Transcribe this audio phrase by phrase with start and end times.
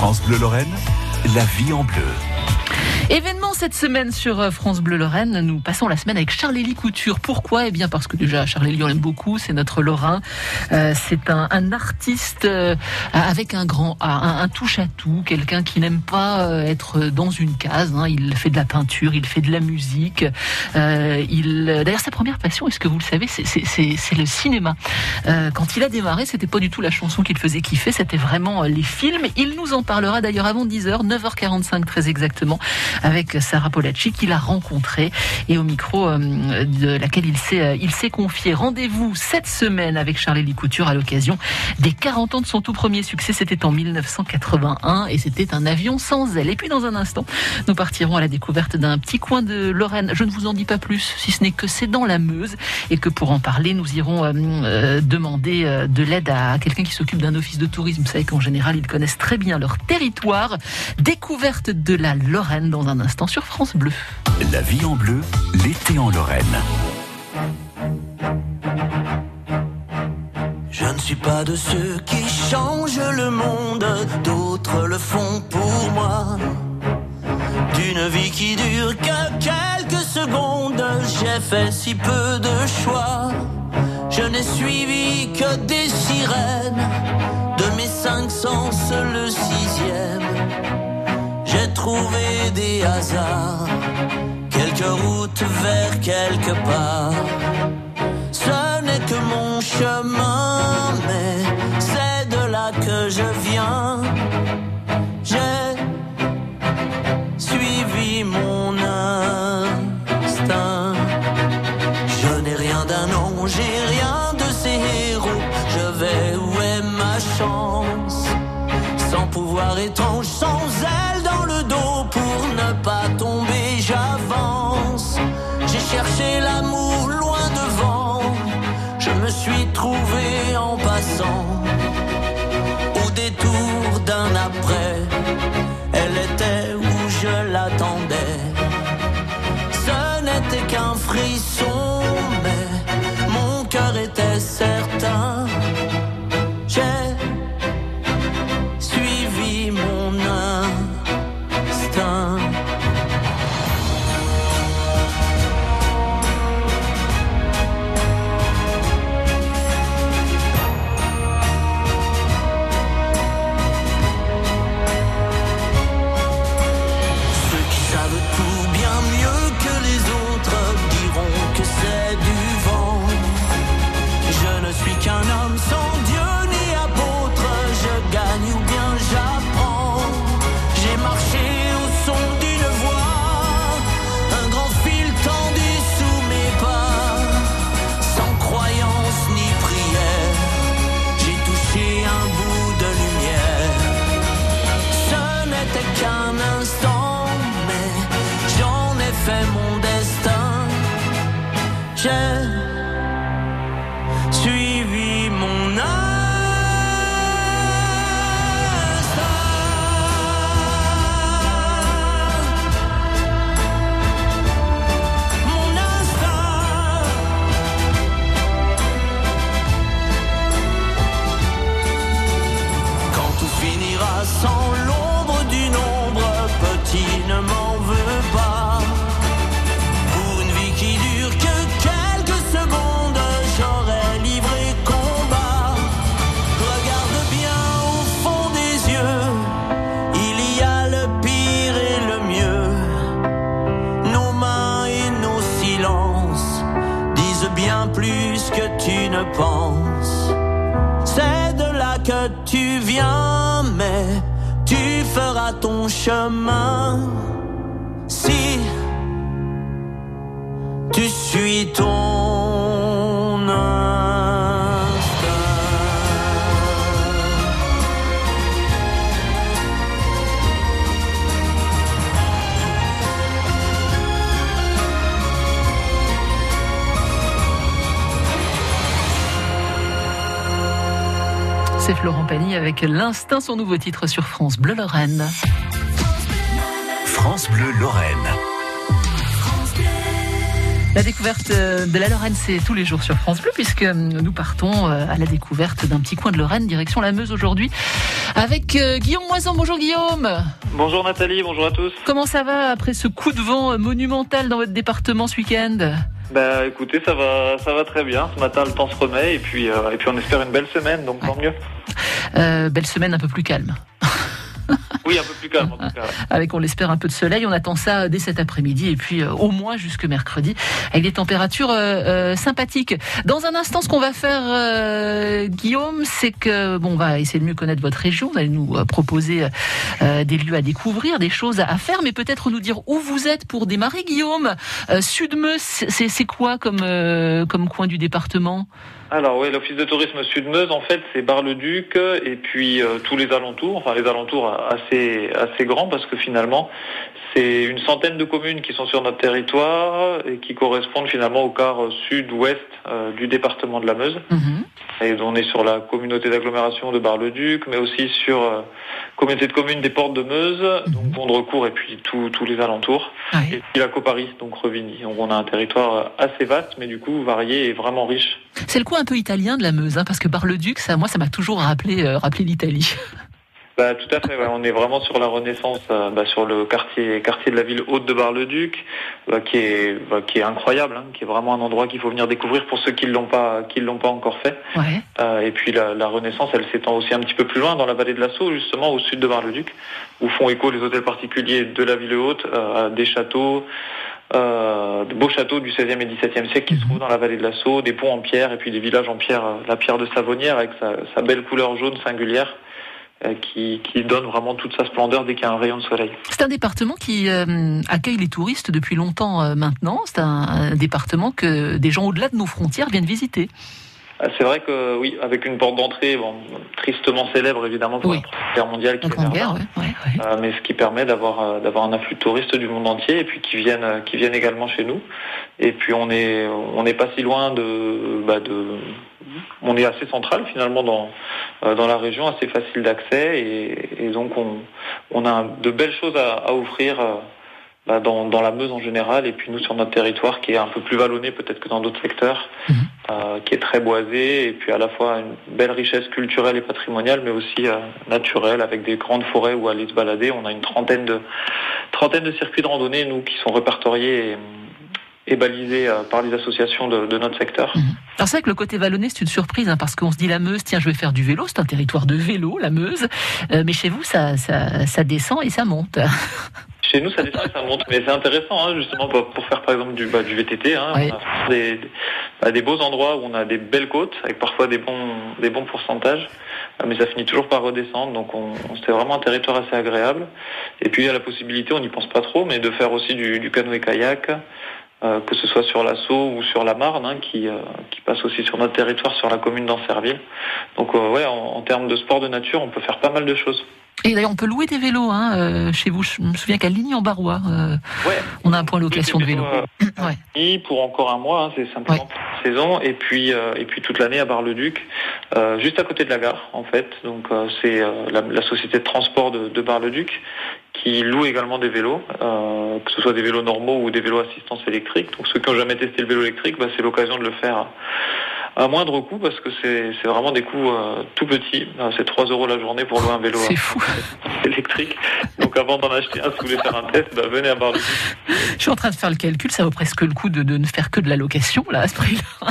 [0.00, 0.74] France Bleu Lorraine,
[1.34, 2.39] la vie en bleu.
[3.10, 5.40] Événement cette semaine sur euh, France Bleu Lorraine.
[5.40, 7.18] Nous passons la semaine avec Charlélie Couture.
[7.18, 7.66] Pourquoi?
[7.66, 10.20] Eh bien parce que déjà Charlélie on l'aime beaucoup, c'est notre Lorrain.
[10.70, 12.76] Euh, c'est un, un, artiste euh,
[13.12, 17.00] avec un grand A, un, un touche à tout, quelqu'un qui n'aime pas euh, être
[17.06, 17.92] dans une case.
[17.96, 18.06] Hein.
[18.06, 20.24] Il fait de la peinture, il fait de la musique.
[20.76, 24.76] Euh, il d'ailleurs sa première passion, est-ce que vous le savez, c'est le cinéma.
[25.52, 28.62] quand il a démarré, c'était pas du tout la chanson qu'il faisait kiffer, c'était vraiment
[28.62, 29.26] les films.
[29.36, 32.60] Il nous en parlera d'ailleurs avant 10h, 9h45 très exactement
[33.02, 35.12] avec Sarah Polacci qu'il a rencontrée
[35.48, 38.54] et au micro euh, de laquelle il s'est euh, il s'est confié.
[38.54, 41.38] Rendez-vous cette semaine avec Charlie Couture à l'occasion
[41.78, 43.32] des 40 ans de son tout premier succès.
[43.32, 46.48] C'était en 1981 et c'était un avion sans aile.
[46.48, 47.24] Et puis dans un instant,
[47.68, 50.10] nous partirons à la découverte d'un petit coin de Lorraine.
[50.14, 52.56] Je ne vous en dis pas plus, si ce n'est que c'est dans la Meuse
[52.90, 57.20] et que pour en parler, nous irons euh, demander de l'aide à quelqu'un qui s'occupe
[57.20, 58.02] d'un office de tourisme.
[58.02, 60.58] Vous savez qu'en général, ils connaissent très bien leur territoire.
[60.98, 63.92] Découverte de la Lorraine dans un un instant sur France Bleu.
[64.52, 65.20] La vie en bleu,
[65.64, 66.56] l'été en Lorraine.
[70.70, 73.86] Je ne suis pas de ceux qui changent le monde,
[74.24, 76.36] d'autres le font pour moi.
[77.74, 80.84] D'une vie qui dure que quelques secondes,
[81.20, 83.30] j'ai fait si peu de choix.
[84.10, 86.88] Je n'ai suivi que des sirènes,
[87.56, 90.79] de mes cinq sens le sixième
[91.50, 93.66] j'ai trouvé des hasards,
[94.50, 97.24] quelques routes vers quelque part.
[98.30, 101.32] Ce n'est que mon chemin, mais
[101.78, 104.00] c'est de là que je viens.
[105.24, 105.66] J'ai
[107.36, 108.74] suivi mon
[110.22, 110.94] instinct.
[112.22, 114.78] Je n'ai rien d'un ange, j'ai rien de ces
[115.10, 115.42] héros.
[115.74, 118.18] Je vais où est ma chance?
[119.10, 120.59] Sans pouvoir étrange, sans
[125.90, 128.22] J'ai cherché l'amour loin devant,
[129.00, 131.59] je me suis trouvé en passant.
[255.60, 257.00] Ton chemin.
[258.08, 258.58] Si
[260.92, 262.09] tu suis ton
[281.80, 285.26] C'est Florent Pagny avec l'instinct, son nouveau titre sur France Bleu Lorraine.
[287.06, 288.16] France Bleu Lorraine.
[290.94, 293.94] La découverte euh, de la Lorraine, c'est tous les jours sur France Bleu, puisque euh,
[293.94, 297.70] nous partons euh, à la découverte d'un petit coin de Lorraine, direction la Meuse aujourd'hui,
[298.34, 299.54] avec Guillaume Moison.
[299.56, 300.28] Bonjour Guillaume.
[300.74, 301.92] Bonjour Nathalie, bonjour à tous.
[302.04, 305.94] Comment ça va après ce coup de vent monumental dans votre département ce week-end?
[306.32, 308.30] Bah écoutez, ça va, ça va très bien.
[308.34, 311.04] Ce matin, le temps se remet et puis, et puis on espère une belle semaine,
[311.04, 311.52] donc tant mieux.
[312.70, 313.74] belle semaine un peu plus calme.
[315.06, 316.04] Oui, un peu plus calme en tout cas.
[316.28, 317.46] Avec, on l'espère, un peu de soleil.
[317.46, 320.54] On attend ça dès cet après-midi et puis euh, au moins jusque mercredi
[320.90, 322.94] avec des températures euh, euh, sympathiques.
[323.24, 327.44] Dans un instant, ce qu'on va faire, Guillaume, c'est que bon, on va essayer de
[327.44, 328.30] mieux connaître votre région.
[328.32, 329.46] Vous allez nous proposer
[330.00, 333.46] des lieux à découvrir, des choses à faire, mais peut-être nous dire où vous êtes
[333.46, 334.54] pour démarrer, Guillaume.
[335.00, 336.80] Sud-Meuse, c'est quoi comme
[337.48, 338.68] comme coin du département?
[339.12, 343.32] Alors oui, l'office de tourisme Sud-Meuse, en fait, c'est Bar-le-Duc et puis euh, tous les
[343.32, 346.70] alentours, enfin les alentours assez assez grands parce que finalement,
[347.34, 351.50] c'est une centaine de communes qui sont sur notre territoire et qui correspondent finalement au
[351.50, 351.78] quart
[352.08, 352.58] sud-ouest
[352.88, 354.20] euh, du département de la Meuse.
[354.30, 354.64] Mhm.
[355.02, 358.62] Et on est sur la communauté d'agglomération de Bar-le-Duc, mais aussi sur euh,
[359.16, 360.92] communauté de communes des Portes de Meuse, mhm.
[360.92, 363.12] donc Pont-de-Recourt et puis tous les alentours.
[363.52, 364.98] Et puis la Coparis, donc Revigny.
[365.02, 368.40] Donc on a un territoire assez vaste, mais du coup varié et vraiment riche.
[368.66, 371.08] C'est le coin un peu italien de la Meuse, hein, parce que Bar-le-Duc, ça, moi,
[371.08, 372.94] ça m'a toujours rappelé, euh, rappelé l'Italie.
[373.80, 377.22] Bah, tout à fait, on est vraiment sur la renaissance, euh, bah, sur le quartier,
[377.22, 378.84] quartier de la ville haute de Bar-le-Duc,
[379.26, 379.96] bah, qui, est,
[380.26, 382.92] qui est incroyable, hein, qui est vraiment un endroit qu'il faut venir découvrir pour ceux
[382.92, 384.58] qui ne l'ont pas, qui l'ont pas encore fait.
[384.76, 385.00] Ouais.
[385.18, 387.86] Euh, et puis la, la, renaissance, elle s'étend aussi un petit peu plus loin dans
[387.86, 389.74] la vallée de la Sceau, justement au sud de Bar-le-Duc,
[390.20, 393.64] où font écho les hôtels particuliers de la ville haute, euh, des châteaux,
[394.34, 396.86] euh, de beaux châteaux du 16e et 17e siècle qui se mhm.
[396.86, 399.08] trouvent dans la vallée de la Sceau, des ponts en pierre et puis des villages
[399.08, 402.54] en pierre, la pierre de Savonnière avec sa, sa belle couleur jaune singulière.
[403.26, 405.82] Euh, qui, qui, donne vraiment toute sa splendeur dès qu'il y a un rayon de
[405.82, 406.10] soleil.
[406.30, 410.00] C'est un département qui euh, accueille les touristes depuis longtemps euh, maintenant.
[410.06, 413.50] C'est un, département que des gens au-delà de nos frontières viennent visiter.
[414.20, 416.32] Ah, c'est vrai que oui, avec une porte d'entrée bon,
[416.78, 418.22] tristement célèbre évidemment pour la
[418.54, 419.54] guerre mondiale qui est guerre,
[420.40, 423.42] mais ce qui permet d'avoir d'avoir un afflux de touristes du monde entier et puis
[423.42, 425.00] qui viennent qui viennent également chez nous.
[425.58, 428.78] Et puis on est on n'est pas si loin de bah, de
[429.62, 431.10] on est assez central finalement dans,
[431.64, 433.40] euh, dans la région, assez facile d'accès
[433.98, 434.58] et, donc on,
[435.10, 437.14] on, a de belles choses à, offrir euh,
[437.86, 440.56] bah, dans, dans, la Meuse en général et puis nous sur notre territoire qui est
[440.56, 442.76] un peu plus vallonné peut-être que dans d'autres secteurs, mhm.
[443.10, 446.62] euh, qui est très boisé et puis à la fois une belle richesse culturelle et
[446.62, 447.66] patrimoniale mais aussi
[448.08, 450.30] naturelle avec des grandes forêts où aller se balader.
[450.30, 451.20] On a une trentaine de,
[451.92, 454.32] trentaine de circuits de randonnée nous qui sont répertoriés.
[454.32, 454.36] Et,
[455.30, 457.72] et balisé euh, par les associations de, notre secteur.
[457.74, 457.82] Mhm.
[458.18, 460.28] Alors c'est vrai que le côté vallonné, c'est une surprise, hein, parce qu'on se dit
[460.28, 463.06] la Meuse, tiens, je vais faire du vélo, c'est un territoire de vélo, la Meuse,
[463.52, 465.98] euh, mais chez vous, ça, ça, descend et ça monte.
[466.82, 469.74] Chez nous, ça descend et ça monte, mais c'est intéressant, hein, justement, pour faire par
[469.74, 471.80] exemple du, bah, du VTT, hein, on a des,
[472.42, 475.50] bah, des, beaux endroits où on a des belles côtes, avec parfois des bons, des
[475.50, 476.28] bons pourcentages,
[476.82, 478.54] euh, mais ça finit toujours par redescendre, donc on,
[478.84, 480.26] c'est vraiment un territoire assez agréable.
[480.82, 482.90] Et puis il y a la possibilité, on n'y pense pas trop, mais de faire
[482.92, 484.32] aussi du, du canoë-kayak,
[485.02, 487.58] euh, que ce soit sur l'Assaut ou sur la Marne, hein, qui, euh,
[487.90, 490.20] qui passe aussi sur notre territoire, sur la commune d'Ancerville.
[490.76, 493.34] Donc euh, ouais, en, termes de sport de nature, on peut faire pas mal de
[493.34, 493.64] choses.
[494.04, 496.02] Et d'ailleurs, on peut louer des vélos hein, chez vous.
[496.02, 497.40] Je me souviens qu'à Ligny-en-Barrois,
[498.06, 499.44] ouais, on a un point de location de vélos.
[500.34, 500.58] ouais.
[500.58, 502.80] Pour encore un mois, hein, c'est simplement pour la saison.
[502.80, 504.86] Et puis, et puis toute l'année à Bar-le-Duc,
[505.58, 506.88] juste à côté de la gare, en fait.
[507.04, 507.28] Donc
[507.60, 507.80] c'est
[508.10, 510.20] la, la, société de transport de, de Bar-le-Duc
[510.82, 514.20] qui louent également des vélos, euh, que ce soit des vélos normaux ou des vélos
[514.20, 515.10] assistance électrique.
[515.16, 517.66] Donc ceux qui n'ont jamais testé le vélo électrique, bah, c'est l'occasion de le faire
[518.60, 521.66] à moindre coût parce que c'est vraiment des coûts euh, tout petits.
[521.78, 523.38] Euh, c'est 3 euros la journée pour louer un vélo
[524.44, 524.94] électrique.
[525.38, 527.72] Donc avant d'en acheter un, si vous voulez faire un test, bah, venez à Bar
[528.28, 530.58] Je suis en train de faire le calcul, ça vaut presque le coup de, de
[530.58, 532.50] ne faire que de la location là à ce prix-là.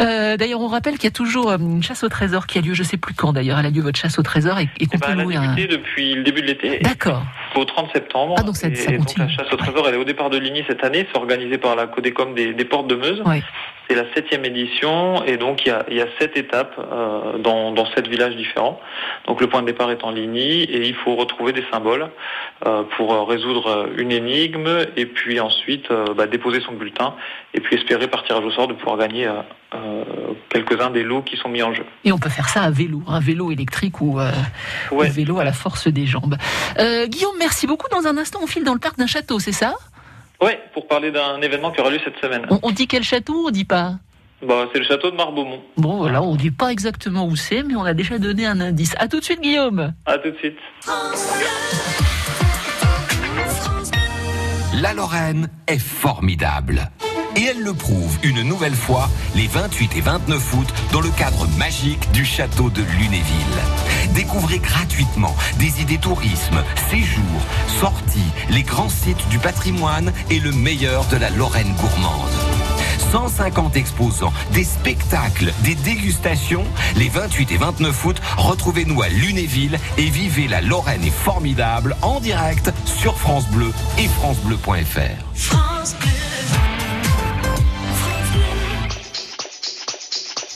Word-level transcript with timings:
Euh, 0.00 0.36
d'ailleurs, 0.36 0.60
on 0.60 0.68
rappelle 0.68 0.94
qu'il 0.94 1.04
y 1.04 1.08
a 1.08 1.12
toujours 1.12 1.50
une 1.52 1.82
chasse 1.82 2.04
au 2.04 2.08
trésor 2.08 2.46
qui 2.46 2.58
a 2.58 2.60
lieu, 2.60 2.74
je 2.74 2.82
ne 2.82 2.86
sais 2.86 2.96
plus 2.96 3.14
quand 3.14 3.32
d'ailleurs, 3.32 3.58
elle 3.58 3.66
a 3.66 3.70
lieu 3.70 3.82
votre 3.82 3.98
chasse 3.98 4.18
au 4.18 4.22
trésor 4.22 4.58
et, 4.58 4.68
et 4.78 4.86
qu'on 4.86 4.98
peut 4.98 5.12
louer 5.12 5.36
un... 5.36 5.54
depuis 5.54 6.14
le 6.14 6.22
début 6.22 6.42
de 6.42 6.46
l'été. 6.46 6.78
D'accord. 6.80 7.22
Au 7.54 7.64
30 7.64 7.92
septembre. 7.92 8.34
Ah 8.38 8.42
donc 8.42 8.56
ça. 8.56 8.68
Donc 8.68 9.16
la 9.16 9.28
chasse 9.28 9.52
au 9.52 9.56
trésor, 9.56 9.88
elle 9.88 9.94
est 9.94 9.98
au 9.98 10.04
départ 10.04 10.30
de 10.30 10.38
Ligny 10.38 10.64
cette 10.68 10.84
année, 10.84 11.06
c'est 11.10 11.18
organisé 11.18 11.58
par 11.58 11.76
la 11.76 11.86
Codécom 11.86 12.34
des, 12.34 12.52
des 12.52 12.64
Portes 12.64 12.88
de 12.88 12.96
Meuse. 12.96 13.22
Oui. 13.24 13.42
C'est 13.88 13.94
la 13.94 14.12
septième 14.14 14.44
édition 14.44 15.24
et 15.24 15.36
donc 15.36 15.64
il 15.64 15.68
y 15.68 15.70
a, 15.70 15.84
il 15.88 15.96
y 15.96 16.00
a 16.00 16.06
sept 16.18 16.36
étapes 16.36 16.74
euh, 16.78 17.38
dans, 17.38 17.70
dans 17.70 17.86
sept 17.94 18.08
villages 18.08 18.34
différents. 18.36 18.80
Donc 19.26 19.40
le 19.40 19.46
point 19.46 19.62
de 19.62 19.66
départ 19.66 19.90
est 19.90 20.02
en 20.02 20.10
Ligny 20.10 20.62
et 20.62 20.88
il 20.88 20.94
faut 20.94 21.14
retrouver 21.14 21.52
des 21.52 21.64
symboles 21.72 22.10
euh, 22.66 22.82
pour 22.96 23.28
résoudre 23.28 23.88
une 23.96 24.10
énigme 24.10 24.86
et 24.96 25.06
puis 25.06 25.38
ensuite 25.38 25.90
euh, 25.90 26.14
bah, 26.14 26.26
déposer 26.26 26.60
son 26.60 26.72
bulletin 26.72 27.14
et 27.54 27.60
puis 27.60 27.76
espérer 27.76 28.08
par 28.08 28.24
tirage 28.24 28.44
au 28.44 28.50
sort 28.50 28.66
de 28.66 28.74
pouvoir 28.74 28.98
gagner 28.98 29.26
euh, 29.26 30.04
quelques-uns 30.48 30.90
des 30.90 31.04
lots 31.04 31.22
qui 31.22 31.36
sont 31.36 31.48
mis 31.48 31.62
en 31.62 31.72
jeu. 31.72 31.84
Et 32.04 32.10
on 32.10 32.18
peut 32.18 32.28
faire 32.28 32.48
ça 32.48 32.62
à 32.62 32.70
vélo, 32.70 33.02
un 33.06 33.20
vélo 33.20 33.52
électrique 33.52 34.00
ou 34.00 34.18
un 34.18 35.08
vélo 35.08 35.38
à 35.38 35.44
la 35.44 35.52
force 35.52 35.86
des 35.88 36.06
jambes. 36.06 36.36
Guillaume, 36.76 37.36
merci 37.38 37.66
beaucoup. 37.66 37.88
Dans 37.90 38.06
un 38.06 38.16
instant, 38.18 38.40
on 38.42 38.46
file 38.46 38.64
dans 38.64 38.74
le 38.74 38.80
parc 38.80 38.98
d'un 38.98 39.06
château, 39.06 39.38
c'est 39.38 39.52
ça? 39.52 39.74
Oui, 40.42 40.52
pour 40.74 40.86
parler 40.86 41.10
d'un 41.10 41.40
événement 41.40 41.70
qui 41.70 41.80
aura 41.80 41.90
lieu 41.90 42.00
cette 42.04 42.18
semaine. 42.18 42.46
On, 42.62 42.70
dit 42.70 42.86
quel 42.86 43.02
château 43.02 43.44
ou 43.44 43.48
on 43.48 43.50
dit 43.50 43.64
pas 43.64 43.94
bah, 44.46 44.66
c'est 44.70 44.78
le 44.78 44.84
château 44.84 45.10
de 45.10 45.16
Marbeaumont. 45.16 45.62
Bon, 45.78 45.96
voilà, 45.96 46.22
on 46.22 46.36
dit 46.36 46.50
pas 46.50 46.70
exactement 46.70 47.24
où 47.26 47.36
c'est, 47.36 47.62
mais 47.62 47.74
on 47.74 47.84
a 47.84 47.94
déjà 47.94 48.18
donné 48.18 48.44
un 48.44 48.60
indice. 48.60 48.94
À 48.98 49.08
tout 49.08 49.18
de 49.18 49.24
suite, 49.24 49.40
Guillaume. 49.40 49.94
À 50.04 50.18
tout 50.18 50.30
de 50.30 50.36
suite. 50.36 50.58
la 54.82 54.92
Lorraine 54.92 55.48
est 55.66 55.78
formidable. 55.78 56.90
Et 57.36 57.44
elle 57.44 57.62
le 57.62 57.74
prouve 57.74 58.18
une 58.22 58.42
nouvelle 58.42 58.74
fois 58.74 59.10
les 59.34 59.46
28 59.46 59.96
et 59.96 60.00
29 60.00 60.54
août 60.54 60.68
dans 60.90 61.02
le 61.02 61.10
cadre 61.10 61.46
magique 61.58 62.10
du 62.12 62.24
château 62.24 62.70
de 62.70 62.82
Lunéville. 62.82 63.22
Découvrez 64.14 64.58
gratuitement 64.58 65.36
des 65.58 65.82
idées 65.82 65.98
tourisme, 65.98 66.64
séjours, 66.90 67.42
sorties, 67.78 68.32
les 68.48 68.62
grands 68.62 68.88
sites 68.88 69.28
du 69.28 69.38
patrimoine 69.38 70.12
et 70.30 70.40
le 70.40 70.50
meilleur 70.50 71.04
de 71.06 71.18
la 71.18 71.28
Lorraine 71.28 71.74
gourmande. 71.74 72.30
150 73.12 73.76
exposants, 73.76 74.32
des 74.52 74.64
spectacles, 74.64 75.52
des 75.62 75.74
dégustations. 75.74 76.64
Les 76.96 77.10
28 77.10 77.52
et 77.52 77.58
29 77.58 78.04
août, 78.06 78.16
retrouvez-nous 78.38 79.02
à 79.02 79.08
Lunéville 79.08 79.78
et 79.98 80.08
vivez 80.08 80.48
la 80.48 80.62
Lorraine 80.62 81.04
est 81.04 81.10
formidable 81.10 81.96
en 82.00 82.18
direct 82.18 82.72
sur 82.86 83.18
France 83.18 83.46
Bleu 83.48 83.72
et 83.98 84.08
francebleu.fr. 84.08 85.24
France. 85.34 85.94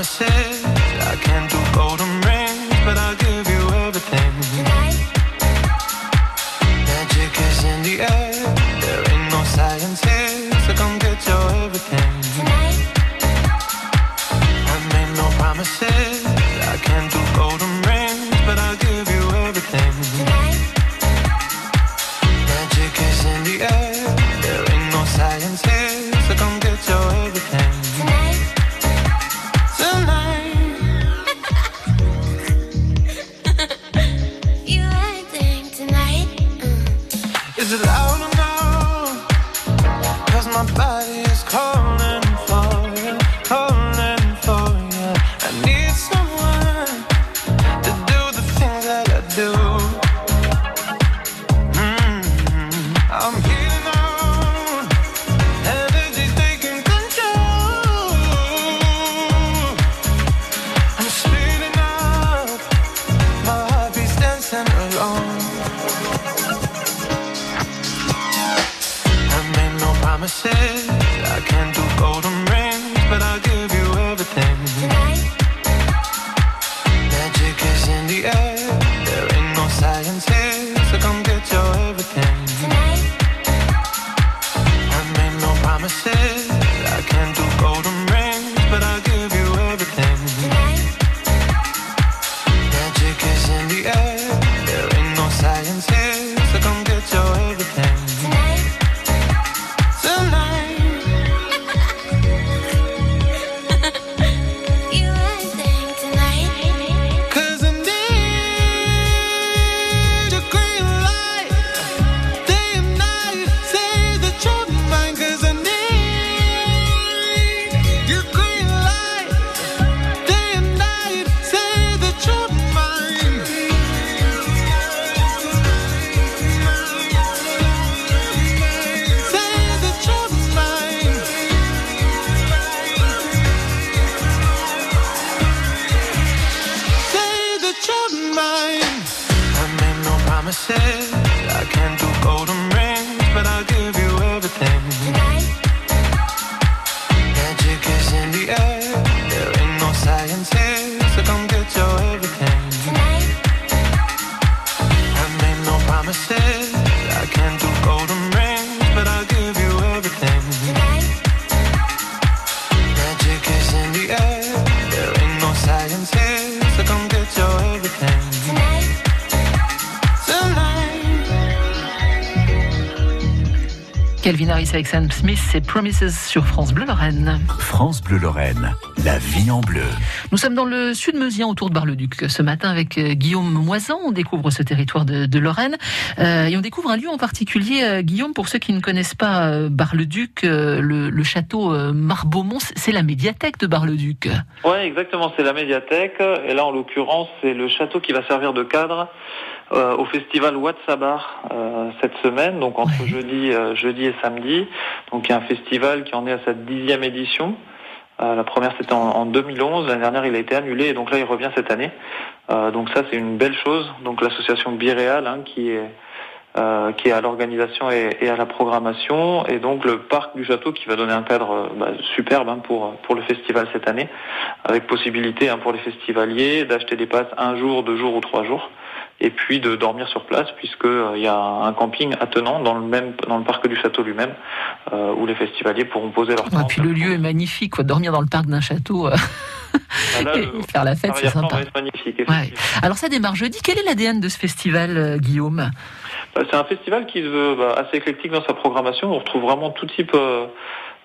Promises. 0.00 0.64
I 0.64 1.16
can't 1.16 1.50
do 1.50 1.58
golden 1.74 1.99
avec 174.80 174.86
Sam 174.86 175.10
Smith, 175.10 175.38
c'est 175.38 175.60
Promises 175.60 176.26
sur 176.26 176.46
France 176.46 176.72
Bleu 176.72 176.86
Lorraine. 176.86 177.38
France 177.58 178.00
Bleu 178.00 178.16
Lorraine, 178.16 178.74
la 179.04 179.18
vie 179.18 179.50
en 179.50 179.60
bleu. 179.60 179.84
Nous 180.32 180.38
sommes 180.38 180.54
dans 180.54 180.64
le 180.64 180.94
sud 180.94 181.16
meusien 181.16 181.46
autour 181.46 181.68
de 181.68 181.74
Bar-le-Duc. 181.74 182.14
Ce 182.30 182.40
matin 182.40 182.70
avec 182.70 182.96
euh, 182.96 183.12
Guillaume 183.12 183.52
Moisan, 183.52 183.98
on 184.02 184.10
découvre 184.10 184.48
ce 184.50 184.62
territoire 184.62 185.04
de, 185.04 185.38
Lorraine 185.38 185.76
euh, 186.18 186.46
et 186.46 186.56
on 186.56 186.62
découvre 186.62 186.88
un 186.90 186.96
lieu 186.96 187.10
en 187.10 187.18
particulier, 187.18 187.82
euh, 187.82 188.00
Guillaume, 188.00 188.32
pour 188.32 188.48
ceux 188.48 188.58
qui 188.58 188.72
ne 188.72 188.80
connaissent 188.80 189.14
pas 189.14 189.68
Bar-le-Duc, 189.68 190.44
le, 190.44 191.22
château 191.24 191.74
Marbeaumont, 191.92 192.58
c'est 192.58 192.92
la 192.92 193.02
médiathèque 193.02 193.58
de 193.58 193.66
Bar-le-Duc. 193.66 194.30
Oui, 194.64 194.78
exactement, 194.82 195.30
c'est 195.36 195.42
la 195.42 195.52
médiathèque 195.52 196.22
et 196.48 196.54
là 196.54 196.64
en 196.64 196.70
l'occurrence 196.70 197.28
c'est 197.42 197.52
le 197.52 197.68
château 197.68 198.00
qui 198.00 198.12
va 198.12 198.26
servir 198.26 198.54
de 198.54 198.62
cadre 198.62 199.08
euh, 199.72 199.96
au 199.96 200.04
festival 200.06 200.56
Watsabar 200.56 201.42
euh, 201.52 201.90
cette 202.00 202.16
semaine, 202.24 202.58
donc 202.58 202.76
entre 202.80 203.06
jeudi, 203.06 203.52
euh, 203.52 203.76
jeudi 203.76 204.06
et 204.06 204.14
samedi. 204.20 204.66
Donc 205.12 205.28
il 205.28 205.30
y 205.30 205.32
a 205.32 205.36
un 205.36 205.42
festival 205.42 206.02
qui 206.02 206.12
en 206.16 206.26
est 206.26 206.32
à 206.32 206.40
sa 206.44 206.54
dixième 206.54 207.04
édition. 207.04 207.54
la 208.18 208.42
première 208.42 208.74
c'était 208.78 208.92
en, 208.92 209.26
2011, 209.26 209.86
l'année 209.86 210.00
dernière 210.00 210.26
il 210.26 210.34
a 210.34 210.38
été 210.38 210.56
annulé 210.56 210.88
et 210.88 210.92
donc 210.92 211.12
là 211.12 211.18
il 211.18 211.24
revient 211.24 211.50
cette 211.54 211.70
année. 211.70 211.90
donc 212.48 212.90
ça 212.90 213.04
c'est 213.08 213.16
une 213.16 213.36
belle 213.36 213.54
chose. 213.54 213.88
Donc 214.02 214.20
l'association 214.22 214.72
Biréal 214.72 215.28
hein, 215.28 215.38
qui 215.44 215.70
est 215.70 215.88
qui 216.96 217.08
est 217.08 217.12
à 217.12 217.20
l'organisation 217.20 217.92
et, 217.92 218.28
à 218.28 218.36
la 218.36 218.46
programmation, 218.46 219.46
et 219.46 219.60
donc 219.60 219.84
le 219.84 220.00
parc 220.00 220.34
du 220.34 220.44
château 220.44 220.72
qui 220.72 220.86
va 220.86 220.96
donner 220.96 221.12
un 221.12 221.22
cadre 221.22 221.70
bah, 221.76 221.92
superbe 222.16 222.48
hein, 222.48 222.58
pour 222.58 222.96
pour 223.04 223.14
le 223.14 223.22
festival 223.22 223.68
cette 223.72 223.88
année, 223.88 224.08
avec 224.64 224.88
possibilité 224.88 225.48
hein, 225.48 225.58
pour 225.62 225.72
les 225.72 225.78
festivaliers 225.78 226.64
d'acheter 226.64 226.96
des 226.96 227.06
passes 227.06 227.32
un 227.38 227.56
jour, 227.56 227.84
deux 227.84 227.96
jours 227.96 228.16
ou 228.16 228.20
trois 228.20 228.42
jours 228.42 228.68
et 229.20 229.30
puis 229.30 229.60
de 229.60 229.76
dormir 229.76 230.08
sur 230.08 230.24
place 230.24 230.48
puisque 230.56 230.86
il 231.14 231.20
y 231.20 231.26
a 231.26 231.36
un 231.36 231.72
camping 231.72 232.14
attenant 232.20 232.60
dans 232.60 232.74
le 232.74 232.80
même 232.80 233.14
dans 233.28 233.38
le 233.38 233.44
parc 233.44 233.66
du 233.68 233.76
château 233.76 234.02
lui-même 234.02 234.34
où 234.92 235.26
les 235.26 235.34
festivaliers 235.34 235.84
pourront 235.84 236.10
poser 236.10 236.34
leur 236.34 236.48
tente. 236.48 236.62
Et 236.62 236.66
puis 236.66 236.82
le 236.82 236.92
lieu 236.92 237.12
est 237.12 237.18
magnifique, 237.18 237.74
quoi. 237.74 237.84
dormir 237.84 238.12
dans 238.12 238.20
le 238.20 238.26
parc 238.26 238.46
d'un 238.46 238.60
château. 238.60 239.08
Ah, 239.08 239.14
et 240.36 240.48
faire 240.72 240.84
la 240.84 240.96
fête, 240.96 241.12
c'est 241.16 241.28
sympa. 241.28 241.58
Magnifique, 241.74 242.22
Alors 242.82 242.96
ça 242.96 243.08
démarre 243.08 243.36
jeudi. 243.36 243.60
Quel 243.62 243.78
est 243.78 243.84
l'ADN 243.84 244.20
de 244.20 244.28
ce 244.28 244.38
festival, 244.38 245.18
Guillaume? 245.20 245.70
Bah, 246.34 246.42
C'est 246.50 246.56
un 246.56 246.64
festival 246.64 247.06
qui 247.06 247.20
se 247.20 247.28
veut 247.28 247.54
bah, 247.56 247.74
assez 247.76 247.98
éclectique 247.98 248.32
dans 248.32 248.44
sa 248.44 248.54
programmation. 248.54 249.12
On 249.12 249.18
retrouve 249.18 249.42
vraiment 249.42 249.70
tout 249.70 249.86
type 249.86 250.16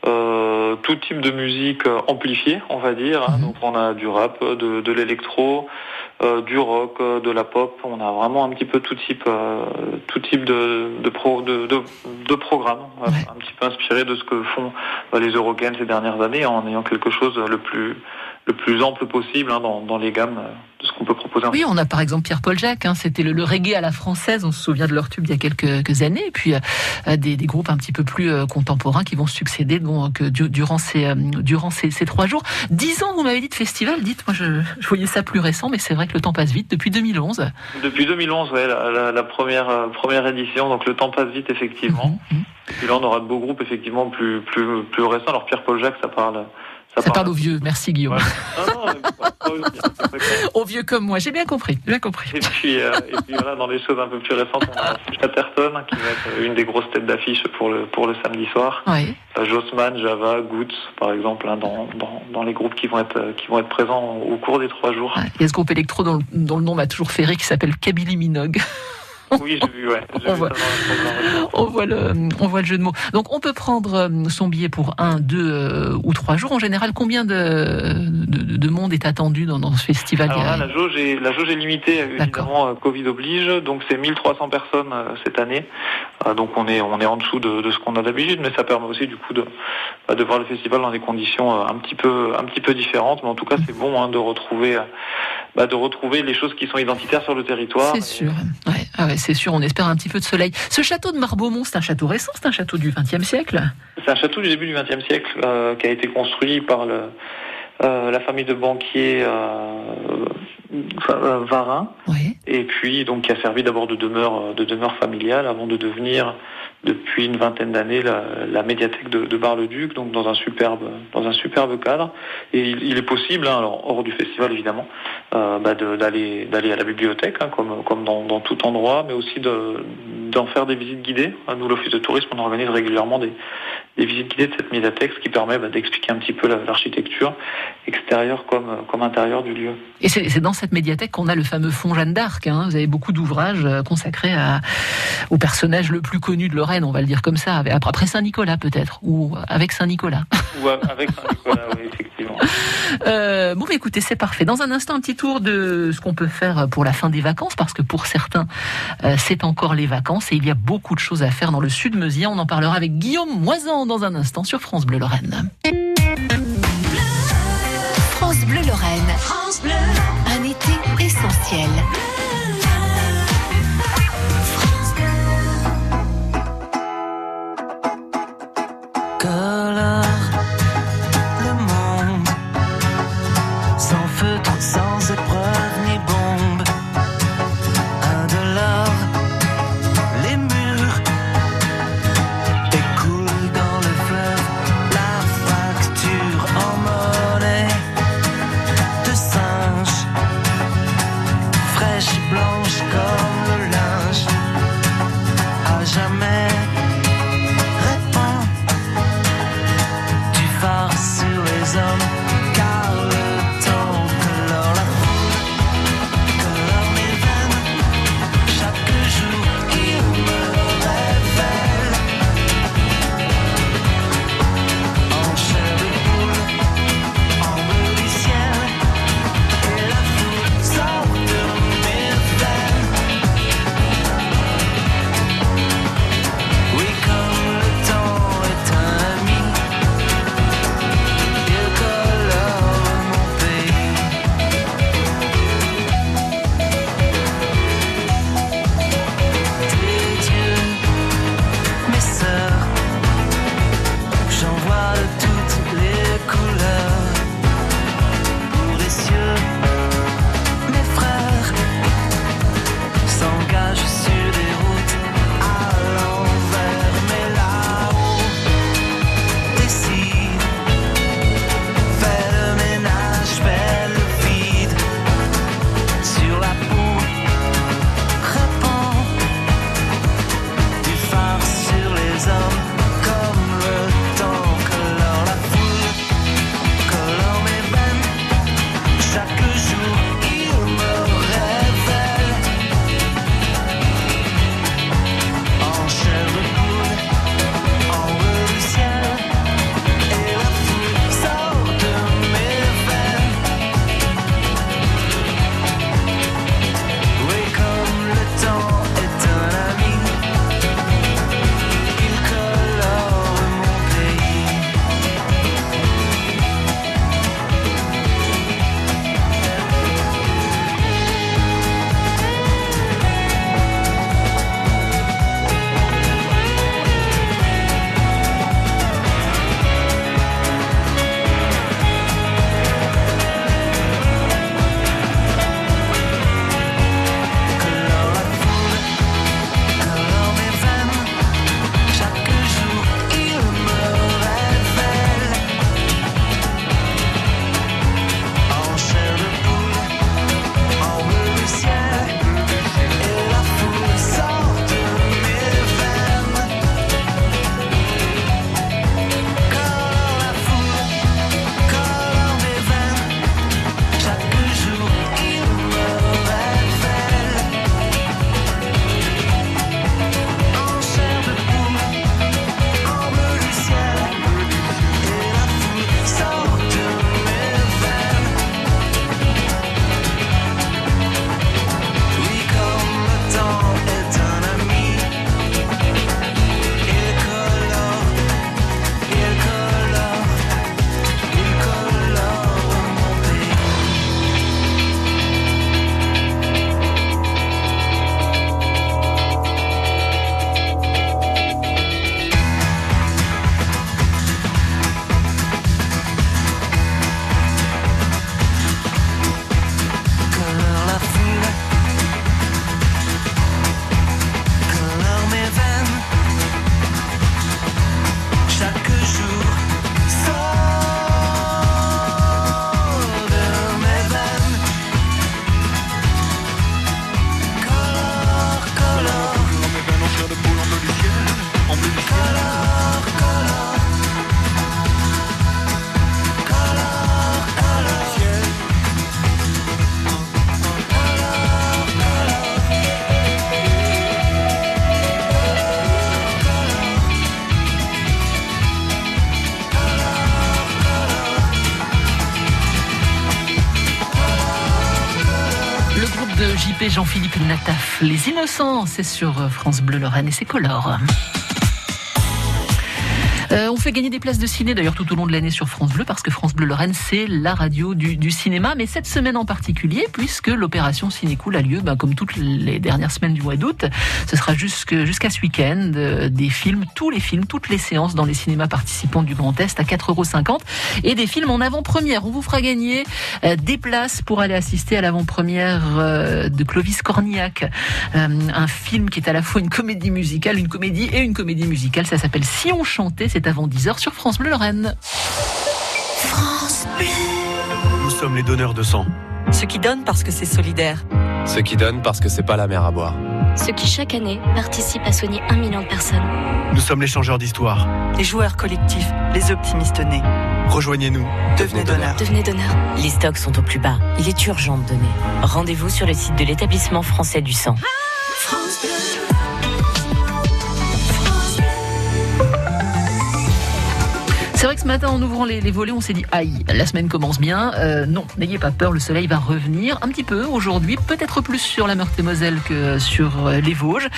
euh, 0.07 0.75
tout 0.83 0.95
type 0.97 1.19
de 1.19 1.31
musique 1.31 1.87
euh, 1.87 1.99
amplifiée, 2.07 2.61
on 2.69 2.77
va 2.77 2.93
dire. 2.93 3.23
Hein. 3.27 3.37
Mhm. 3.37 3.41
Donc 3.41 3.55
on 3.63 3.73
a 3.73 3.93
du 3.95 4.07
rap, 4.07 4.39
de, 4.43 4.81
de 4.81 4.91
l'électro, 4.91 5.67
euh, 5.67 5.71
du 6.47 6.57
rock, 6.57 6.97
euh, 7.01 7.19
de 7.19 7.31
la 7.31 7.43
pop. 7.43 7.79
On 7.83 7.99
a 7.99 8.11
vraiment 8.11 8.45
un 8.45 8.49
petit 8.49 8.65
peu 8.65 8.79
tout 8.79 8.95
type, 8.95 9.27
tout 10.07 10.19
type 10.19 10.45
de 10.45 10.89
de, 11.01 11.09
pro, 11.09 11.41
de, 11.41 11.67
de, 11.67 11.81
de 12.27 12.35
programme, 12.35 12.79
un 13.03 13.39
petit 13.39 13.53
peu 13.59 13.65
inspiré 13.65 14.05
de 14.05 14.15
ce 14.15 14.23
que 14.23 14.41
font 14.43 14.71
les 15.13 15.29
Eurogames 15.29 15.75
ces 15.77 15.85
dernières 15.85 16.21
années, 16.21 16.45
en 16.45 16.65
ayant 16.67 16.83
quelque 16.83 17.09
chose 17.09 17.37
le 17.37 17.57
plus 17.57 17.97
le 18.45 18.53
plus 18.53 18.81
ample 18.83 19.07
possible 19.07 19.51
hein, 19.51 19.59
dans, 19.59 19.81
dans, 19.81 19.97
les 19.97 20.11
gammes 20.11 20.39
de 20.79 20.85
ce 20.85 20.91
qu'on 20.93 21.03
peut 21.03 21.15
proposer. 21.15 21.47
Oui, 21.51 21.63
on 21.67 21.77
a 21.77 21.85
par 21.85 21.99
exemple 21.99 22.23
Pierre-Paul 22.23 22.57
Jacques, 22.59 22.85
hein, 22.85 22.93
c'était 22.93 23.23
le, 23.23 23.31
le, 23.31 23.43
reggae 23.43 23.73
à 23.73 23.81
la 23.81 23.91
française, 23.91 24.45
on 24.45 24.51
se 24.51 24.61
souvient 24.61 24.85
de 24.85 24.93
leur 24.93 25.09
tube 25.09 25.25
il 25.25 25.31
y 25.31 25.33
a 25.33 25.37
quelques, 25.37 26.01
années, 26.03 26.27
et 26.27 26.31
puis 26.31 26.53
euh, 26.53 27.17
des, 27.17 27.37
des, 27.37 27.45
groupes 27.47 27.69
un 27.69 27.77
petit 27.77 27.91
peu 27.91 28.03
plus 28.03 28.29
euh, 28.29 28.45
contemporains 28.45 29.03
qui 29.03 29.15
vont 29.15 29.25
succéder 29.25 29.79
donc, 29.79 30.21
euh, 30.21 30.29
durant, 30.29 30.77
ces, 30.77 31.13
durant 31.15 31.71
ces, 31.71 31.89
ces, 31.89 32.05
trois 32.05 32.27
jours. 32.27 32.43
Dix 32.69 33.03
ans, 33.03 33.13
vous 33.15 33.23
m'avez 33.23 33.41
dit 33.41 33.49
de 33.49 33.55
festival, 33.55 34.01
dites, 34.03 34.23
moi 34.27 34.35
je, 34.35 34.61
je, 34.79 34.87
voyais 34.87 35.07
ça 35.07 35.23
plus 35.23 35.39
récent, 35.39 35.69
mais 35.69 35.79
c'est 35.79 35.95
vrai 35.95 36.07
que 36.07 36.13
le 36.13 36.21
temps 36.21 36.33
passe 36.33 36.51
vite, 36.51 36.69
depuis 36.69 36.91
2011. 36.91 37.49
Depuis 37.83 38.05
2011, 38.05 38.51
ouais, 38.51 38.67
la, 38.67 38.91
la, 38.91 39.11
la 39.11 39.23
première, 39.23 39.89
première 39.91 40.27
édition, 40.27 40.69
donc 40.69 40.85
le 40.85 40.95
temps 40.95 41.09
passe 41.09 41.29
vite 41.29 41.49
effectivement. 41.49 42.19
Mhm, 42.31 42.37
mhm. 42.37 42.45
Et 42.67 42.73
puis 42.73 42.87
là, 42.87 42.95
on 42.95 43.03
aura 43.03 43.19
de 43.19 43.25
beaux 43.25 43.39
groupes 43.39 43.61
effectivement 43.61 44.09
plus, 44.09 44.41
plus, 44.41 44.83
plus 44.85 45.03
récents. 45.03 45.27
Alors 45.27 45.45
Pierre-Paul 45.45 45.79
Jacques, 45.79 45.97
ça 46.01 46.07
parle 46.07 46.45
ça, 46.97 47.11
parle 47.11 47.29
aux 47.29 47.33
vieux. 47.33 47.59
Merci 47.61 47.93
Guillaume. 47.93 48.17
aux 50.53 50.65
vieux 50.65 50.83
comme 50.83 51.05
moi. 51.05 51.19
J'ai 51.19 51.31
bien 51.31 51.45
compris. 51.45 51.77
Bien 51.85 51.99
compris. 51.99 52.31
Et 52.33 52.39
puis, 52.39 52.79
euh, 52.79 52.91
et 53.07 53.15
puis 53.25 53.35
voilà, 53.37 53.55
dans 53.55 53.67
les 53.67 53.79
choses 53.79 53.99
un 53.99 54.07
peu 54.07 54.19
plus 54.19 54.35
récentes, 54.35 54.65
on 54.69 54.79
a 54.79 54.97
Chatterton 55.19 55.83
qui 55.87 55.95
va 55.95 56.09
être 56.09 56.41
une 56.41 56.55
des 56.55 56.65
grosses 56.65 56.89
têtes 56.93 57.05
d'affiche 57.05 57.43
pour 57.57 57.69
le 57.69 57.85
pour 57.85 58.07
le 58.07 58.15
samedi 58.23 58.45
soir. 58.47 58.83
Oui. 58.87 59.15
Euh, 59.37 59.45
Jossman, 59.45 59.97
Java, 59.97 60.41
Goots, 60.41 60.75
par 60.99 61.11
exemple, 61.11 61.47
hein, 61.49 61.57
dans, 61.57 61.87
dans, 61.97 62.21
dans, 62.31 62.43
les 62.43 62.53
groupes 62.53 62.75
qui 62.75 62.87
vont 62.87 62.99
être 62.99 63.35
qui 63.35 63.47
vont 63.47 63.59
être 63.59 63.69
présents 63.69 64.17
au 64.17 64.37
cours 64.37 64.59
des 64.59 64.69
trois 64.69 64.93
jours. 64.93 65.13
Il 65.35 65.41
y 65.41 65.45
a 65.45 65.47
ce 65.47 65.53
groupe 65.53 65.71
électro 65.71 66.03
dont, 66.03 66.19
dont 66.31 66.57
le 66.57 66.63
nom 66.63 66.75
m'a 66.75 66.87
toujours 66.87 67.11
fait 67.11 67.25
rire 67.25 67.37
qui 67.37 67.45
s'appelle 67.45 67.75
Kabylie 67.75 68.17
Minogue. 68.17 68.61
Oui, 69.41 69.59
j'ai 69.61 69.71
vu, 69.71 69.89
ouais. 69.89 70.01
On, 70.25 70.33
voit, 70.33 70.49
on, 71.53 71.65
voit 71.65 71.85
le, 71.85 72.13
on 72.39 72.47
voit 72.47 72.61
le 72.61 72.67
jeu 72.67 72.77
de 72.77 72.83
mots. 72.83 72.93
Donc, 73.13 73.33
on 73.33 73.39
peut 73.39 73.53
prendre 73.53 73.93
euh, 73.95 74.29
son 74.29 74.47
billet 74.47 74.69
pour 74.69 74.93
un, 74.97 75.19
deux 75.19 75.51
euh, 75.51 75.97
ou 76.03 76.13
trois 76.13 76.37
jours. 76.37 76.51
En 76.51 76.59
général, 76.59 76.91
combien 76.93 77.25
de, 77.25 77.93
de, 78.27 78.57
de 78.57 78.69
monde 78.69 78.93
est 78.93 79.05
attendu 79.05 79.45
dans, 79.45 79.59
dans 79.59 79.73
ce 79.73 79.83
festival? 79.83 80.31
Alors 80.31 80.43
là, 80.43 80.57
la 80.57 80.69
jauge 80.69 80.95
est, 80.95 81.19
la 81.19 81.31
jauge 81.31 81.49
est 81.49 81.55
limitée, 81.55 81.99
évidemment, 81.99 82.67
euh, 82.67 82.73
Covid 82.75 83.07
oblige. 83.07 83.47
Donc, 83.63 83.81
c'est 83.89 83.97
1300 83.97 84.49
personnes 84.49 84.93
cette 85.23 85.39
année. 85.39 85.65
Donc, 86.35 86.51
on 86.55 86.67
est, 86.67 86.81
on 86.81 86.99
est 86.99 87.05
en 87.05 87.17
dessous 87.17 87.39
de, 87.39 87.61
de 87.61 87.71
ce 87.71 87.79
qu'on 87.79 87.95
a 87.95 88.01
d'habitude, 88.01 88.39
mais 88.41 88.51
ça 88.55 88.63
permet 88.63 88.87
aussi, 88.87 89.07
du 89.07 89.17
coup, 89.17 89.33
de, 89.33 89.45
bah, 90.07 90.15
de 90.15 90.23
voir 90.23 90.39
le 90.39 90.45
festival 90.45 90.81
dans 90.81 90.91
des 90.91 90.99
conditions 90.99 91.65
un 91.65 91.75
petit 91.75 91.95
peu, 91.95 92.33
un 92.37 92.43
petit 92.43 92.61
peu 92.61 92.73
différentes. 92.73 93.23
Mais 93.23 93.29
en 93.29 93.35
tout 93.35 93.45
cas, 93.45 93.57
c'est 93.65 93.77
bon 93.77 94.01
hein, 94.01 94.09
de 94.09 94.17
retrouver, 94.17 94.77
bah, 95.55 95.67
de 95.67 95.75
retrouver 95.75 96.21
les 96.21 96.33
choses 96.33 96.53
qui 96.55 96.67
sont 96.67 96.77
identitaires 96.77 97.23
sur 97.23 97.35
le 97.35 97.43
territoire. 97.43 97.93
C'est 97.95 98.01
sûr. 98.01 98.31
Ouais. 98.67 98.73
Ah 98.97 99.07
ouais, 99.07 99.17
c'est 99.17 99.33
sûr, 99.33 99.53
on 99.53 99.61
espère 99.61 99.87
un 99.87 99.95
petit 99.95 100.09
peu 100.09 100.19
de 100.19 100.23
soleil. 100.23 100.51
Ce 100.69 100.81
château 100.81 101.11
de 101.11 101.17
Marbeaumont, 101.17 101.63
c'est 101.63 101.77
un 101.77 101.81
château 101.81 102.07
récent, 102.07 102.31
c'est 102.35 102.45
un 102.45 102.51
château 102.51 102.77
du 102.77 102.91
XXe 102.91 103.23
siècle? 103.25 103.61
C'est 104.03 104.11
un 104.11 104.15
château 104.15 104.41
du 104.41 104.49
début 104.49 104.67
du 104.67 104.73
XXe 104.73 105.05
siècle 105.05 105.39
euh, 105.43 105.75
qui 105.75 105.87
a 105.87 105.91
été 105.91 106.07
construit 106.07 106.61
par 106.61 106.85
le, 106.85 107.09
euh, 107.83 108.11
la 108.11 108.19
famille 108.21 108.45
de 108.45 108.53
banquiers 108.53 109.23
euh, 109.23 109.95
Varin. 111.49 111.91
Oui. 112.07 112.37
Et 112.47 112.63
puis, 112.63 113.05
donc, 113.05 113.23
qui 113.23 113.31
a 113.31 113.41
servi 113.41 113.63
d'abord 113.63 113.87
de 113.87 113.95
demeure, 113.95 114.53
de 114.53 114.63
demeure 114.63 114.95
familiale 114.97 115.47
avant 115.47 115.67
de 115.67 115.77
devenir 115.77 116.35
depuis 116.85 117.25
une 117.25 117.37
vingtaine 117.37 117.71
d'années 117.71 118.01
la, 118.01 118.63
médiathèque 118.63 119.09
de, 119.09 119.37
Bar-le-Duc, 119.37 119.93
donc 119.93 120.11
dans 120.11 120.27
un 120.27 120.35
superbe, 120.35 121.79
cadre. 121.83 122.11
Et 122.53 122.69
il, 122.69 122.97
est 122.97 123.01
possible, 123.01 123.47
hein, 123.47 123.57
alors 123.57 123.89
hors 123.89 124.03
du 124.03 124.11
festival 124.11 124.53
évidemment, 124.53 124.87
euh, 125.33 125.57
bah 125.59 125.73
d'aller 125.73 126.47
à 126.71 126.75
la 126.75 126.83
bibliothèque, 126.83 127.37
hein, 127.41 127.49
comme 127.49 128.03
dans, 128.05 128.39
tout 128.39 128.65
endroit, 128.65 129.03
mais 129.07 129.13
aussi 129.13 129.39
de 129.39 129.83
d'en 130.31 130.45
faire 130.47 130.65
des 130.65 130.75
visites 130.75 131.01
guidées. 131.01 131.33
Nous, 131.57 131.67
l'office 131.67 131.91
de 131.91 131.97
tourisme, 131.97 132.27
on 132.35 132.39
organise 132.39 132.69
régulièrement 132.69 133.19
des, 133.19 133.31
des 133.97 134.05
visites 134.05 134.29
guidées 134.29 134.47
de 134.47 134.53
cette 134.57 134.71
médiathèque, 134.71 135.11
ce 135.15 135.19
qui 135.21 135.29
permet 135.29 135.57
bah, 135.57 135.69
d'expliquer 135.69 136.11
un 136.11 136.17
petit 136.17 136.33
peu 136.33 136.47
l'architecture 136.47 137.33
extérieure 137.87 138.45
comme 138.45 138.85
comme 138.87 139.01
intérieure 139.01 139.43
du 139.43 139.53
lieu. 139.53 139.71
Et 140.01 140.09
c'est 140.09 140.39
dans 140.39 140.53
cette 140.53 140.71
médiathèque 140.71 141.11
qu'on 141.11 141.27
a 141.27 141.35
le 141.35 141.43
fameux 141.43 141.71
fond 141.71 141.93
Jeanne 141.93 142.13
d'Arc. 142.13 142.47
Hein. 142.47 142.65
Vous 142.69 142.75
avez 142.75 142.87
beaucoup 142.87 143.11
d'ouvrages 143.11 143.65
euh, 143.65 143.83
consacrés 143.83 144.33
à, 144.33 144.61
au 145.29 145.37
personnage 145.37 145.91
le 145.91 146.01
plus 146.01 146.19
connu 146.19 146.49
de 146.49 146.55
Lorraine 146.55 146.83
on 146.83 146.91
va 146.91 147.01
le 147.01 147.07
dire 147.07 147.21
comme 147.21 147.37
ça, 147.37 147.63
après 147.71 148.05
Saint-Nicolas 148.05 148.57
peut-être, 148.57 148.99
ou 149.01 149.35
avec 149.47 149.71
Saint-Nicolas. 149.71 150.23
Ou 150.61 150.69
avec 150.69 151.09
Saint-Nicolas, 151.11 151.67
oui, 151.75 151.89
effectivement. 151.91 152.37
Euh, 153.07 153.55
bon, 153.55 153.65
écoutez, 153.71 153.99
c'est 153.99 154.15
parfait. 154.15 154.45
Dans 154.45 154.61
un 154.61 154.71
instant, 154.71 154.95
un 154.95 155.01
petit 155.01 155.15
tour 155.15 155.41
de 155.41 155.91
ce 155.93 155.99
qu'on 155.99 156.13
peut 156.13 156.27
faire 156.27 156.67
pour 156.69 156.85
la 156.85 156.93
fin 156.93 157.09
des 157.09 157.19
vacances, 157.19 157.55
parce 157.55 157.73
que 157.73 157.81
pour 157.81 158.05
certains, 158.05 158.47
euh, 159.03 159.15
c'est 159.17 159.43
encore 159.43 159.73
les 159.73 159.85
vacances 159.85 160.31
et 160.31 160.35
il 160.35 160.45
y 160.45 160.49
a 160.49 160.55
beaucoup 160.55 160.95
de 160.95 160.99
choses 160.99 161.21
à 161.21 161.29
faire 161.29 161.51
dans 161.51 161.59
le 161.59 161.67
sud 161.67 161.95
meusien. 161.97 162.29
On 162.29 162.37
en 162.37 162.45
parlera 162.45 162.75
avec 162.75 162.97
Guillaume 162.97 163.41
Moisan 163.41 163.84
dans 163.85 164.03
un 164.03 164.15
instant 164.15 164.43
sur 164.43 164.61
France 164.61 164.85
Bleu 164.85 164.97
Lorraine. 164.97 165.49
France 168.11 168.37
Bleu 168.45 168.61
Lorraine. 168.65 169.07
France 169.17 169.61
Bleu. 169.61 169.71
Un 170.27 170.43
été 170.43 171.03
essentiel. 171.03 171.69
Jean-Philippe 456.81 457.37
Nataf. 457.47 457.99
Les 458.01 458.29
Innocents, 458.29 458.85
c'est 458.85 459.03
sur 459.03 459.49
France 459.49 459.81
Bleu 459.81 459.97
Lorraine 459.97 460.27
et 460.27 460.31
c'est 460.31 460.45
colore. 460.45 460.97
Euh, 463.51 463.69
on 463.71 463.77
fait 463.77 463.91
gagner 463.91 464.09
des 464.09 464.19
places 464.19 464.39
de 464.39 464.47
ciné 464.47 464.73
d'ailleurs 464.73 464.95
tout 464.95 465.11
au 465.11 465.15
long 465.15 465.27
de 465.27 465.31
l'année 465.31 465.51
sur 465.51 465.69
France 465.69 465.91
Bleu 465.91 466.05
parce 466.05 466.21
que 466.21 466.31
France 466.31 466.53
Bleu 466.53 466.65
Lorraine 466.65 466.93
c'est 466.93 467.27
la 467.27 467.53
radio 467.53 467.93
du, 467.93 468.31
cinéma, 468.31 468.75
mais 468.75 468.85
cette 468.85 469.05
semaine 469.05 469.37
en 469.37 469.45
particulier 469.45 470.07
puisque 470.11 470.47
l'opération 470.47 471.09
Cinécool 471.09 471.55
a 471.55 471.61
lieu 471.61 471.81
ben, 471.81 471.95
comme 471.95 472.15
toutes 472.15 472.35
les 472.35 472.79
dernières 472.79 473.11
semaines 473.11 473.33
du 473.33 473.41
mois 473.41 473.55
d'août. 473.55 473.85
Ce 474.27 474.35
sera 474.35 474.53
jusqu'à 474.53 475.29
ce 475.29 475.41
week-end 475.41 475.91
euh, 475.95 476.29
des 476.29 476.49
films, 476.49 476.85
tous 476.95 477.09
les 477.09 477.19
films, 477.19 477.45
toutes 477.45 477.69
les 477.69 477.77
séances 477.77 478.15
dans 478.15 478.25
les 478.25 478.33
cinémas 478.33 478.67
participants 478.67 479.23
du 479.23 479.35
Grand 479.35 479.59
Est 479.59 479.79
à 479.79 479.83
4,50€ 479.83 480.59
et 481.03 481.15
des 481.15 481.27
films 481.27 481.51
en 481.51 481.61
avant-première. 481.61 482.25
On 482.25 482.31
vous 482.31 482.41
fera 482.41 482.61
gagner 482.61 483.03
euh, 483.43 483.55
des 483.55 483.77
places 483.77 484.21
pour 484.21 484.41
aller 484.41 484.55
assister 484.55 484.97
à 484.97 485.01
l'avant-première 485.01 485.81
de 486.49 486.63
Clovis 486.63 487.01
Cornillac, 487.01 487.69
un 488.13 488.67
film 488.67 489.09
qui 489.09 489.19
est 489.19 489.29
à 489.29 489.33
la 489.33 489.41
fois 489.41 489.61
une 489.61 489.69
comédie 489.69 490.11
musicale, 490.11 490.57
une 490.57 490.67
comédie 490.67 491.09
et 491.11 491.19
une 491.19 491.33
comédie 491.33 491.65
musicale. 491.65 492.05
Ça 492.05 492.17
s'appelle 492.17 492.43
Si 492.43 492.71
on 492.71 492.83
chantait 492.83 493.29
c'est 493.35 493.47
avant 493.47 493.67
10h 493.67 493.99
sur 493.99 494.13
France 494.13 494.37
Bleu 494.37 494.49
Lorraine. 494.49 494.95
France 495.03 496.87
Bleu. 496.97 497.05
Nous 498.03 498.09
sommes 498.09 498.33
les 498.33 498.43
donneurs 498.43 498.73
de 498.73 498.81
sang. 498.81 499.05
Ceux 499.51 499.67
qui 499.67 499.77
donnent 499.77 500.05
parce 500.05 500.23
que 500.23 500.31
c'est 500.31 500.45
solidaire. 500.45 501.03
Ceux 501.45 501.61
qui 501.61 501.75
donnent 501.75 502.01
parce 502.01 502.21
que 502.21 502.29
c'est 502.29 502.43
pas 502.43 502.55
la 502.55 502.65
mer 502.65 502.85
à 502.85 502.91
boire. 502.91 503.13
Ceux 503.57 503.73
qui 503.73 503.87
chaque 503.87 504.13
année 504.13 504.39
participent 504.55 505.03
à 505.03 505.11
soigner 505.11 505.41
un 505.49 505.57
million 505.57 505.81
de 505.81 505.87
personnes. 505.87 506.23
Nous 506.73 506.79
sommes 506.79 507.01
les 507.01 507.07
changeurs 507.07 507.37
d'histoire. 507.37 507.85
Les 508.17 508.23
joueurs 508.23 508.55
collectifs, 508.55 509.11
les 509.33 509.51
optimistes 509.51 509.99
nés. 509.99 510.23
Rejoignez-nous. 510.69 511.27
Devenez 511.59 511.83
donneur. 511.83 512.15
Devenez 512.15 512.41
donneur. 512.41 512.73
Les 512.95 513.09
stocks 513.09 513.37
sont 513.37 513.59
au 513.59 513.61
plus 513.61 513.79
bas. 513.79 513.97
Il 514.17 514.29
est 514.29 514.47
urgent 514.47 514.77
de 514.77 514.87
donner. 514.87 515.11
Rendez-vous 515.41 515.89
sur 515.89 516.07
le 516.07 516.13
site 516.13 516.37
de 516.37 516.45
l'établissement 516.45 517.01
français 517.01 517.41
du 517.41 517.51
sang. 517.51 517.75
France 518.39 518.79
Bleu. 518.81 519.24
C'est 524.65 524.69
vrai 524.69 524.75
que 524.77 524.81
ce 524.81 524.87
matin, 524.87 525.09
en 525.09 525.21
ouvrant 525.21 525.45
les, 525.45 525.59
volets, 525.69 525.91
on 525.91 526.01
s'est 526.01 526.13
dit 526.13 526.25
aïe, 526.31 526.65
la 526.67 526.87
semaine 526.87 527.07
commence 527.07 527.39
bien. 527.39 527.71
Euh, 527.75 528.07
non, 528.07 528.25
n'ayez 528.39 528.57
pas 528.57 528.71
peur, 528.71 528.91
le 528.91 528.99
soleil 528.99 529.27
va 529.27 529.37
revenir 529.37 529.99
un 530.01 530.07
petit 530.07 530.23
peu 530.23 530.43
aujourd'hui, 530.43 530.97
peut-être 531.05 531.41
plus 531.41 531.59
sur 531.59 531.85
la 531.85 531.93
Meurthe-et-Moselle 531.93 532.59
que 532.65 532.97
sur 532.97 533.45
euh, 533.45 533.59
les 533.59 533.75
Vosges. 533.75 534.09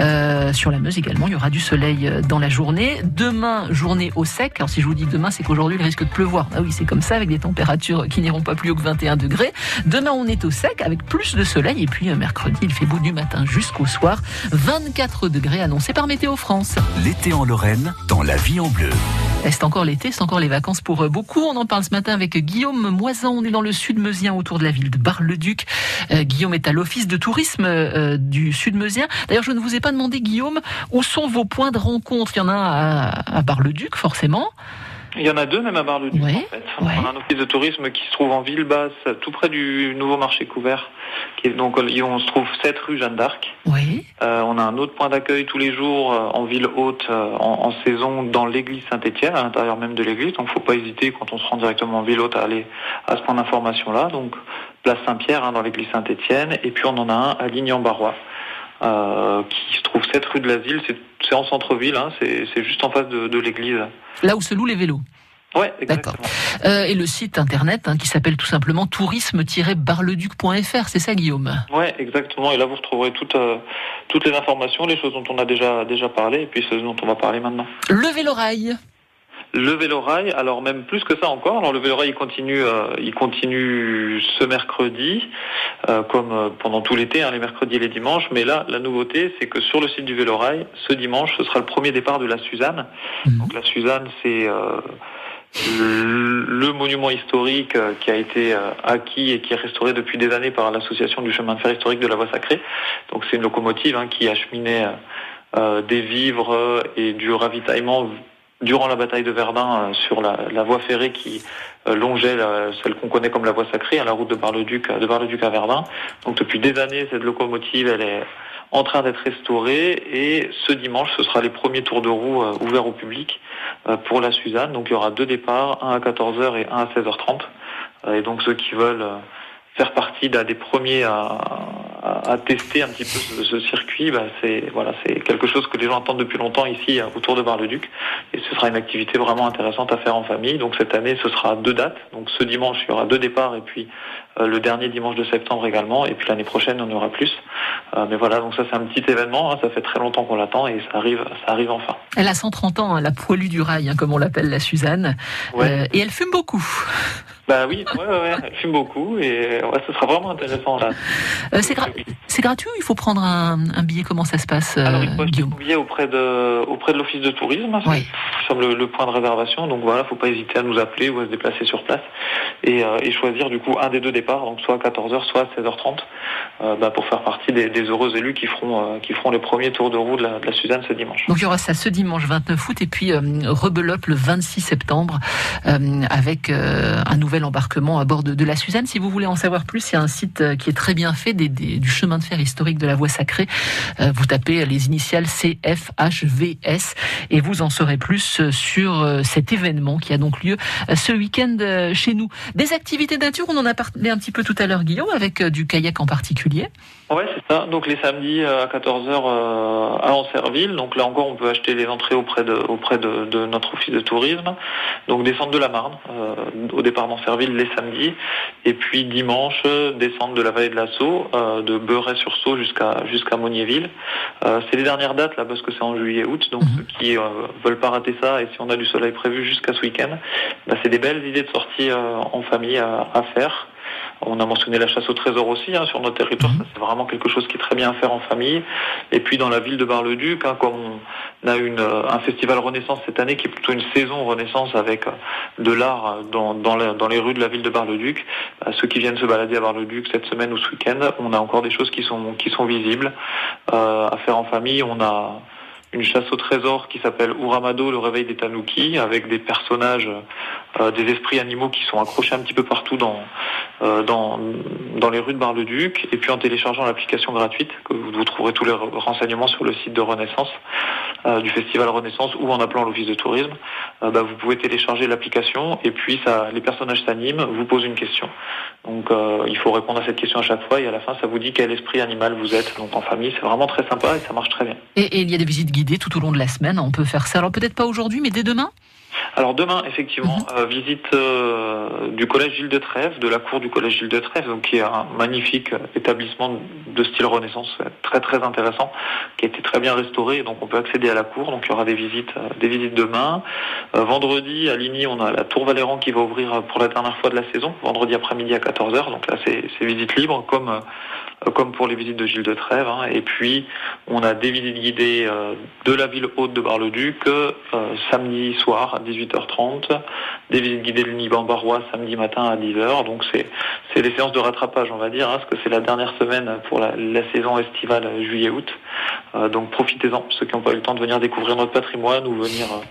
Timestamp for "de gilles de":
312.16-312.54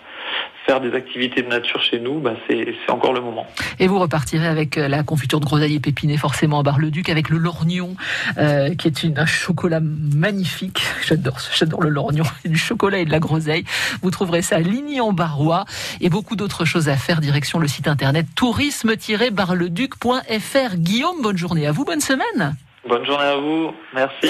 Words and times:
faire 0.65 0.81
des 0.81 0.93
activités 0.93 1.41
de 1.41 1.47
nature 1.47 1.81
chez 1.81 1.99
nous, 1.99 2.19
bah, 2.19 2.33
c'est 2.47 2.75
encore 2.89 3.13
le 3.13 3.21
moment. 3.21 3.47
Et 3.79 3.87
vous 3.87 3.99
repartirez 3.99 4.47
avec 4.47 4.77
euh, 4.77 4.87
la 4.87 5.03
confiture 5.03 5.39
de 5.39 5.45
groseille 5.45 5.75
épinée, 5.75 6.17
forcément 6.17 6.59
à 6.59 6.63
Bar-le-Duc, 6.63 7.09
avec 7.09 7.29
le 7.29 7.37
lorgnon, 7.37 7.95
euh, 8.37 8.73
qui 8.75 8.87
est 8.87 9.03
une, 9.03 9.17
un 9.17 9.25
chocolat 9.25 9.79
magnifique. 9.81 10.83
J'adore, 11.05 11.37
j'adore 11.53 11.81
le 11.81 11.89
lorgnon, 11.89 12.23
du 12.45 12.57
chocolat 12.57 12.99
et 12.99 13.05
de 13.05 13.11
la 13.11 13.19
groseille. 13.19 13.65
Vous 14.01 14.11
trouverez 14.11 14.41
ça 14.41 14.57
à 14.57 14.59
Ligny-en-Barrois 14.59 15.65
et 15.99 16.09
beaucoup 16.09 16.35
d'autres 16.35 16.65
choses 16.65 16.89
à 16.89 16.95
faire. 16.95 17.21
Direction 17.21 17.59
le 17.59 17.67
site 17.67 17.87
internet 17.87 18.25
tourisme-barleduc.fr. 18.35 20.75
Guillaume, 20.75 21.21
bonne 21.21 21.37
journée 21.37 21.67
à 21.67 21.71
vous, 21.71 21.85
bonne 21.85 22.01
semaine. 22.01 22.55
Bonne 22.87 23.05
journée 23.05 23.25
à 23.25 23.37
vous, 23.37 23.71
merci. 23.93 24.29